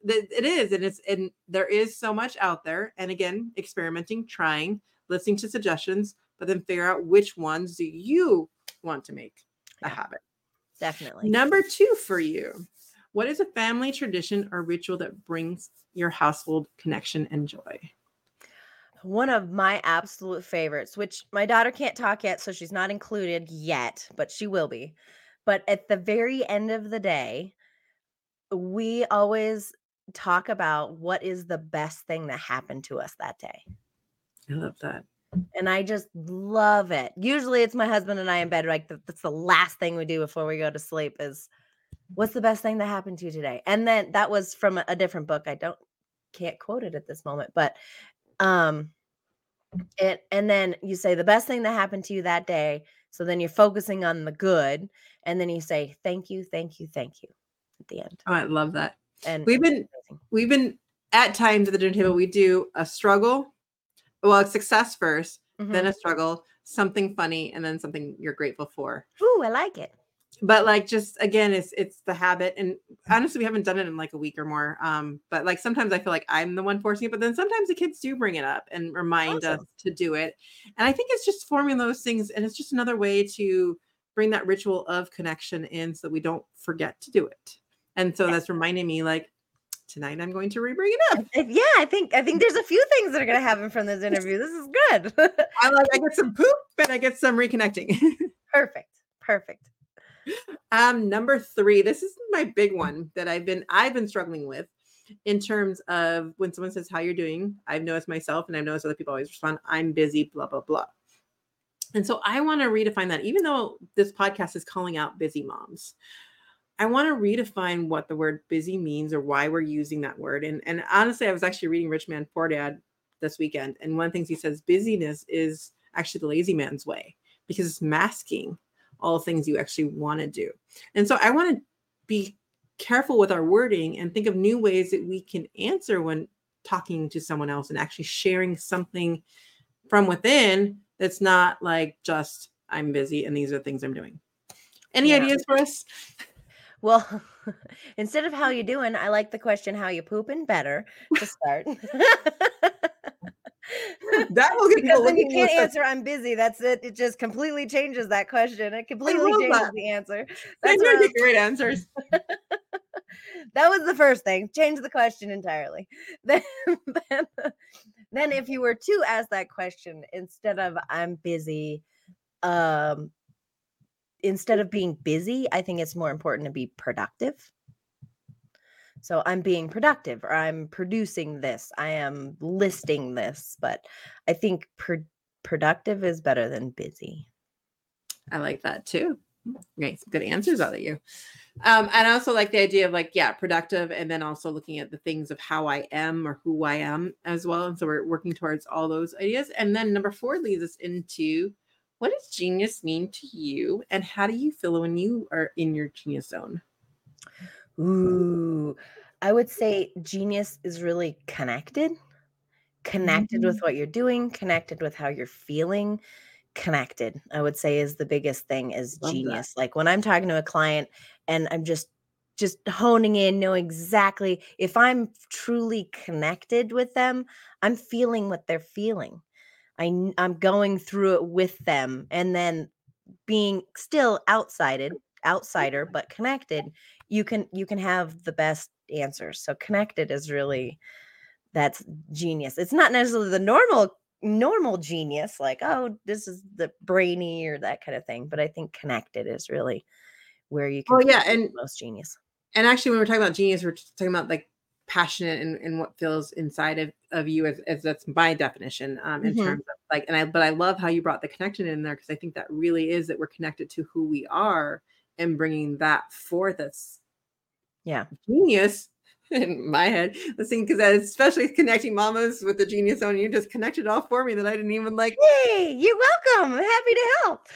[0.07, 2.94] th- it is, and it's and there is so much out there.
[2.98, 8.48] And again, experimenting, trying, listening to suggestions, but then figure out which ones do you
[8.83, 9.35] want to make
[9.83, 9.94] a Yeah.
[9.94, 10.20] habit.
[10.81, 12.66] definitely Number two for you,
[13.12, 17.79] what is a family tradition or ritual that brings your household connection and joy?
[19.03, 23.51] One of my absolute favorites, which my daughter can't talk yet, so she's not included
[23.51, 24.94] yet, but she will be.
[25.44, 27.53] But at the very end of the day,
[28.53, 29.72] we always
[30.12, 33.62] talk about what is the best thing that happened to us that day.
[34.51, 35.05] I love that.
[35.55, 37.12] And I just love it.
[37.16, 40.05] Usually it's my husband and I in bed, like th- that's the last thing we
[40.05, 41.48] do before we go to sleep is
[42.14, 43.62] what's the best thing that happened to you today?
[43.66, 45.44] And then that was from a, a different book.
[45.46, 45.79] I don't
[46.33, 47.77] can't quote it at this moment, but
[48.40, 48.90] um
[49.98, 52.85] it and then you say the best thing that happened to you that day.
[53.11, 54.88] So then you're focusing on the good
[55.25, 57.29] and then you say thank you, thank you, thank you
[57.81, 58.22] at the end.
[58.27, 58.96] Oh, I love that.
[59.27, 59.72] And We've been-
[60.11, 60.20] amazing.
[60.31, 60.79] we've been
[61.12, 63.55] at times at the dinner table we do a struggle
[64.22, 65.88] well it's success 1st then Mhm.
[65.88, 69.92] a struggle something funny and then something you're grateful for Ooh, I like it.
[70.40, 72.77] But like just again it's it's the habit and
[73.11, 75.92] honestly we haven't done it in like a week or more um but like sometimes
[75.92, 78.37] i feel like i'm the one forcing it but then sometimes the kids do bring
[78.37, 80.35] it up and remind us to do it
[80.79, 83.79] and i think it's just forming those things and it's just another way to
[84.14, 87.57] bring that ritual of connection in so that we don't forget to do it
[87.97, 89.31] and so that's reminding me like
[89.88, 92.83] tonight i'm going to re-bring it up Yeah, I think I think there's a few
[92.97, 94.38] things that are gonna happen from this interview.
[94.38, 95.12] This is good.
[95.62, 97.99] I like I get some poop and I get some reconnecting.
[98.53, 98.88] perfect.
[99.21, 99.71] Perfect.
[100.72, 104.66] Um number 3, this is my big one that I've been I've been struggling with
[105.24, 108.87] in terms of when someone says how you're doing, I've noticed myself and I've noticed
[108.87, 110.87] other people always respond, I'm busy, blah blah blah.
[111.94, 115.42] And so I want to redefine that even though this podcast is calling out busy
[115.42, 115.94] moms.
[116.78, 120.44] I want to redefine what the word busy means or why we're using that word.
[120.44, 122.80] And and honestly, I was actually reading Rich Man Poor Dad
[123.20, 126.87] this weekend, and one of the things he says, busyness is actually the lazy man's
[126.87, 127.14] way
[127.46, 128.58] because it's masking
[129.03, 130.51] all the things you actually want to do.
[130.95, 131.62] And so I want to
[132.07, 132.37] be
[132.79, 136.29] careful with our wording and think of new ways that we can answer when
[136.65, 139.23] talking to someone else and actually sharing something
[139.88, 144.19] from within that's not like just I'm busy and these are things I'm doing.
[144.95, 145.17] Any Yeah.
[145.17, 145.85] ideas for us?
[146.81, 147.23] Well,
[147.97, 150.87] instead of how you doing, I like the question how you pooping better
[151.17, 151.67] to start.
[154.31, 156.35] That will get because people then you can't answer I'm busy.
[156.35, 156.81] That's it.
[156.83, 158.75] It just completely changes that question.
[158.75, 159.72] It completely changes that.
[159.72, 160.27] the answer.
[160.62, 161.87] That's I great answers.
[162.11, 164.51] that was the first thing.
[164.55, 165.88] Change the question entirely.
[166.25, 167.27] Then, then,
[168.11, 171.83] then if you were to ask that question instead of I'm busy,
[172.42, 173.11] um,
[174.22, 177.51] instead of being busy, I think it's more important to be productive.
[179.03, 183.85] So I'm being productive or I'm producing this, I am listing this, but
[184.29, 185.05] I think pro-
[185.43, 187.29] productive is better than busy.
[188.31, 189.19] I like that too.
[189.77, 191.01] Great, some good answers out of you.
[191.65, 194.79] Um, and I also like the idea of like, yeah, productive, and then also looking
[194.79, 197.67] at the things of how I am or who I am as well.
[197.67, 199.51] And so we're working towards all those ideas.
[199.59, 201.53] And then number four leads us into
[201.99, 205.75] what does genius mean to you, and how do you feel when you are in
[205.75, 206.62] your genius zone?
[207.80, 208.76] Ooh,
[209.20, 211.92] I would say genius is really connected,
[212.85, 213.64] connected with mm-hmm.
[213.64, 216.00] what you're doing, connected with how you're feeling,
[216.54, 217.20] connected.
[217.32, 219.16] I would say is the biggest thing is Love that.
[219.16, 219.54] genius.
[219.56, 220.88] Like when I'm talking to a client
[221.28, 221.88] and I'm just
[222.38, 227.26] just honing in, know exactly if I'm truly connected with them,
[227.61, 229.20] I'm feeling what they're feeling.
[229.78, 232.68] I I'm going through it with them and then
[233.26, 234.92] being still outsided,
[235.24, 236.64] outsider but connected,
[237.12, 239.38] you can you can have the best answers.
[239.40, 240.79] So connected is really
[241.53, 242.57] that's genius.
[242.57, 247.85] It's not necessarily the normal normal genius like oh this is the brainy or that
[247.85, 249.85] kind of thing, but I think connected is really
[250.48, 252.16] where you can Oh, yeah, and- most genius.
[252.55, 254.48] And actually, when we're talking about genius, we're talking about like
[254.87, 259.25] passionate and, and what feels inside of, of you as, as that's my definition um,
[259.25, 259.44] in Mhm.
[259.44, 261.94] terms of like and i but i love how you brought the connection in there
[261.94, 264.83] because i think that really is that we're connected to who we are
[265.18, 266.98] and bringing that forth as
[267.85, 268.07] Yeah.
[268.27, 268.88] genius
[269.31, 273.87] in my head listening because especially connecting mamas with the genius zone you just connected
[273.87, 276.55] all for me that i didn't even like Hey, you're welcome.
[276.55, 277.49] I'm happy to help.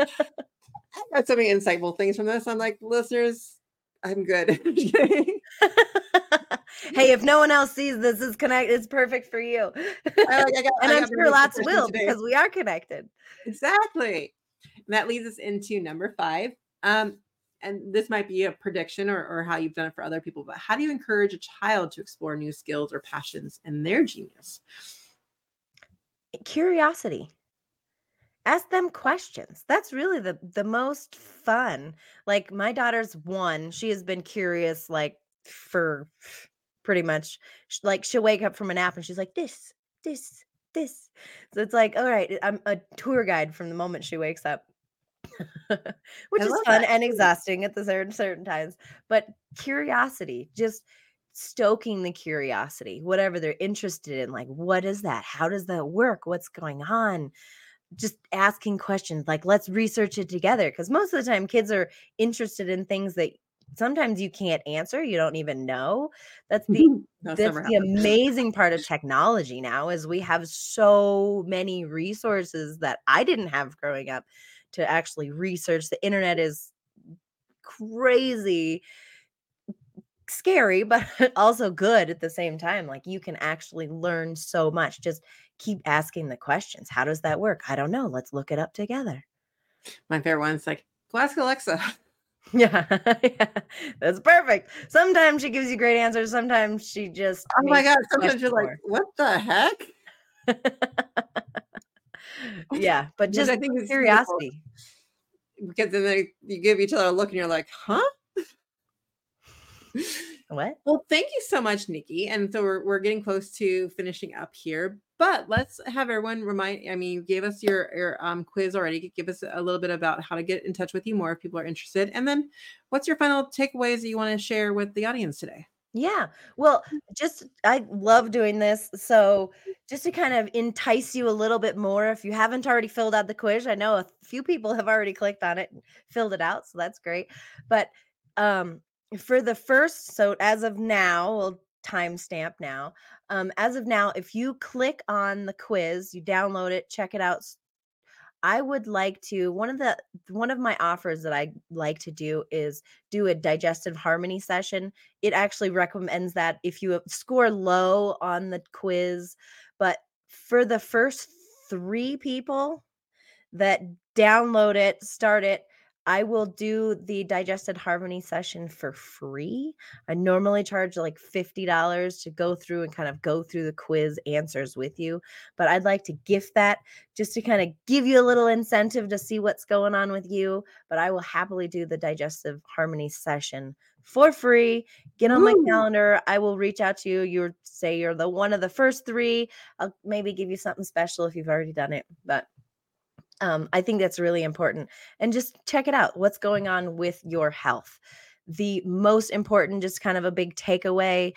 [0.00, 3.56] I got so many insightful things from this i'm like listeners
[4.04, 4.60] i'm good
[6.94, 8.70] hey, if no one else sees this, is connect.
[8.70, 12.06] It's perfect for you, I, like, I got, and I I'm sure lots will today.
[12.06, 13.08] because we are connected.
[13.46, 14.34] Exactly.
[14.76, 16.52] And that leads us into number five.
[16.82, 17.18] Um,
[17.62, 20.44] and this might be a prediction or, or how you've done it for other people,
[20.44, 24.04] but how do you encourage a child to explore new skills or passions and their
[24.04, 24.60] genius?
[26.44, 27.28] Curiosity.
[28.46, 29.64] Ask them questions.
[29.68, 31.94] That's really the the most fun.
[32.26, 33.70] Like my daughter's one.
[33.70, 36.08] She has been curious like for
[36.82, 37.38] pretty much
[37.82, 39.72] like she'll wake up from a nap and she's like this,
[40.04, 40.44] this,
[40.74, 41.10] this.
[41.54, 44.64] So it's like, all right, I'm a tour guide from the moment she wakes up.
[45.68, 46.90] Which I is fun that.
[46.90, 48.76] and exhausting at the certain certain times.
[49.08, 49.26] But
[49.58, 50.82] curiosity, just
[51.32, 55.24] stoking the curiosity, whatever they're interested in, like what is that?
[55.24, 56.26] How does that work?
[56.26, 57.30] What's going on?
[57.96, 60.70] Just asking questions, like let's research it together.
[60.70, 63.32] Because most of the time, kids are interested in things that
[63.76, 66.10] sometimes you can't answer, you don't even know.
[66.48, 66.88] That's the
[67.22, 67.98] That's that's the happened.
[67.98, 73.76] amazing part of technology now is we have so many resources that I didn't have
[73.76, 74.24] growing up
[74.72, 75.88] to actually research.
[75.88, 76.70] The internet is
[77.62, 78.82] crazy
[80.28, 81.06] scary but
[81.36, 85.22] also good at the same time like you can actually learn so much just
[85.58, 88.72] keep asking the questions how does that work i don't know let's look it up
[88.72, 89.24] together
[90.08, 91.80] My favorite one's like, go ask Alexa.
[92.52, 92.86] yeah,
[93.22, 93.46] yeah,
[93.98, 97.98] that's perfect sometimes she gives you great answers sometimes she just Oh my God.
[98.10, 99.86] Sometimes you're like, what the heck?
[102.72, 104.52] yeah but just I think curiosity
[105.66, 108.00] Because then they, you give each other a look and you're like, huh?
[110.48, 112.28] what Well, thank you so much, Nikki.
[112.28, 116.90] And so we're, we're getting close to finishing up here, but let's have everyone remind.
[116.90, 119.12] I mean, you gave us your your um, quiz already.
[119.14, 121.40] Give us a little bit about how to get in touch with you more if
[121.40, 122.10] people are interested.
[122.14, 122.50] And then,
[122.88, 125.66] what's your final takeaways that you want to share with the audience today?
[125.92, 126.28] Yeah.
[126.56, 126.84] Well,
[127.16, 128.90] just I love doing this.
[128.94, 129.52] So,
[129.88, 133.14] just to kind of entice you a little bit more, if you haven't already filled
[133.14, 136.32] out the quiz, I know a few people have already clicked on it and filled
[136.32, 137.28] it out, so that's great.
[137.68, 137.88] But
[138.36, 138.80] um
[139.18, 142.94] for the first, so as of now, we'll timestamp now.
[143.30, 147.20] Um, as of now, if you click on the quiz, you download it, check it
[147.20, 147.44] out.
[148.42, 149.96] I would like to one of the
[150.28, 154.92] one of my offers that I like to do is do a digestive harmony session.
[155.22, 159.36] It actually recommends that if you score low on the quiz
[159.78, 161.28] but for the first
[161.68, 162.84] three people
[163.52, 163.80] that
[164.14, 165.64] download it start it
[166.10, 169.76] I will do the digested harmony session for free.
[170.08, 174.18] I normally charge like $50 to go through and kind of go through the quiz
[174.26, 175.22] answers with you,
[175.56, 176.78] but I'd like to gift that
[177.16, 180.28] just to kind of give you a little incentive to see what's going on with
[180.28, 180.64] you.
[180.88, 184.86] But I will happily do the digestive harmony session for free.
[185.16, 186.20] Get on my calendar.
[186.26, 187.20] I will reach out to you.
[187.20, 189.48] You say you're the one of the first three.
[189.78, 192.04] I'll maybe give you something special if you've already done it.
[192.24, 192.48] But
[193.40, 194.88] um, I think that's really important.
[195.18, 196.16] And just check it out.
[196.16, 197.98] What's going on with your health?
[198.46, 201.32] The most important, just kind of a big takeaway,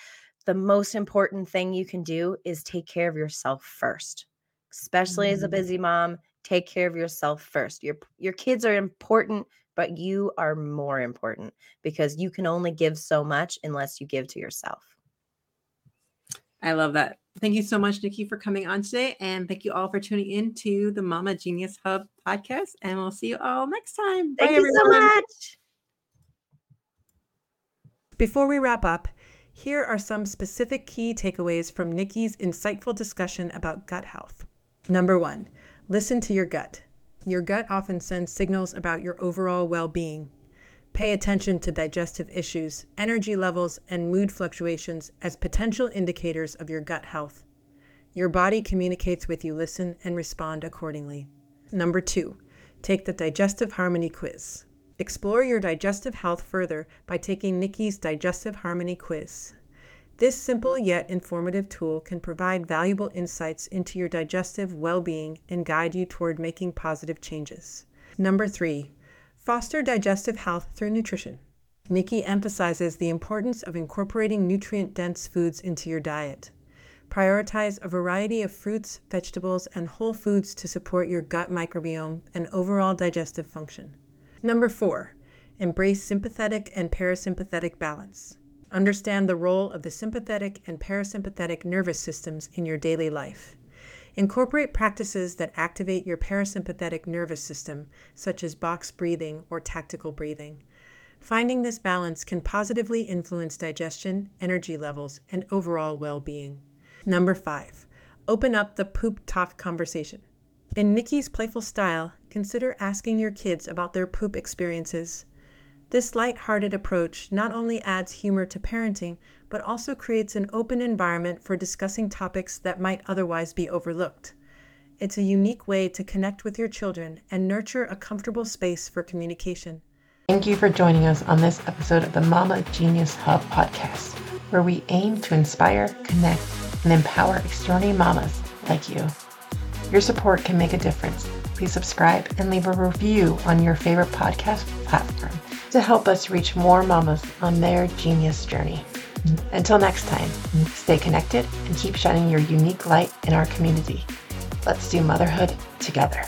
[0.46, 4.26] the most important thing you can do is take care of yourself first.
[4.72, 5.36] Especially mm-hmm.
[5.36, 5.52] as a mm.
[5.52, 7.84] busy mom, take care of yourself first.
[7.84, 9.46] Your your kids are important,
[9.76, 14.28] but you are more important because you can only give so much unless you give
[14.28, 14.84] to yourself.
[16.62, 17.18] I love that.
[17.44, 19.18] Thank you so much, Nikki, for coming on today.
[19.20, 22.70] And thank you all for tuning in to the Mama Genius Hub podcast.
[22.82, 24.34] And we'll see you all next time.
[24.38, 24.94] Thank Bye, you everyone.
[24.94, 25.58] so much.
[28.18, 29.10] Before we wrap up,
[29.52, 34.46] here are some specific key takeaways from Nikki's insightful discussion about gut health.
[34.88, 35.50] Number one,
[35.90, 36.82] listen to your gut.
[37.26, 40.30] Your gut often sends signals about your overall well being.
[40.94, 46.82] Pay attention to digestive issues, energy levels, and mood fluctuations as potential indicators of your
[46.82, 47.44] gut health.
[48.14, 51.28] Your body communicates with you, listen, and respond accordingly.
[51.72, 52.38] Number two,
[52.84, 54.66] take the Digestive Harmony Quiz.
[55.00, 59.56] Explore your digestive health further by taking Nikki's Digestive Harmony Quiz.
[60.18, 65.66] This simple yet informative tool can provide valuable insights into your digestive well being and
[65.66, 67.88] guide you toward making positive changes.
[68.20, 68.92] Number three,
[69.44, 71.38] Foster digestive health through nutrition.
[71.90, 76.50] Nikki emphasizes the importance of incorporating nutrient dense foods into your diet.
[77.10, 82.48] Prioritize a variety of fruits, vegetables, and whole foods to support your gut microbiome and
[82.54, 83.98] overall digestive function.
[84.42, 85.14] Number four,
[85.60, 88.38] embrace sympathetic and parasympathetic balance.
[88.72, 93.58] Understand the role of the sympathetic and parasympathetic nervous systems in your daily life.
[94.16, 100.62] Incorporate practices that activate your parasympathetic nervous system, such as box breathing or tactical breathing.
[101.20, 106.62] Finding this balance can positively influence digestion, energy levels, and overall well being.
[107.06, 107.88] Number five,
[108.28, 110.22] open up the poop talk conversation.
[110.76, 115.26] In Nikki's playful style, consider asking your kids about their poop experiences.
[115.90, 119.18] This light-hearted approach not only adds humor to parenting,
[119.54, 124.34] but also creates an open environment for discussing topics that might otherwise be overlooked.
[124.98, 129.04] It's a unique way to connect with your children and nurture a comfortable space for
[129.04, 129.84] communication.
[130.28, 134.14] Thank you for joining us on this episode of the Mama Genius Hub podcast,
[134.50, 136.42] where we aim to inspire, connect,
[136.84, 139.06] and empower extraordinary mamas like you.
[139.92, 141.30] Your support can make a difference.
[141.54, 145.40] Please subscribe and leave a review on your favorite podcast platform
[145.70, 148.84] to help us reach more mamas on their genius journey.
[149.52, 150.30] Until next time,
[150.68, 154.04] stay connected and keep shining your unique light in our community.
[154.66, 156.26] Let's do motherhood together.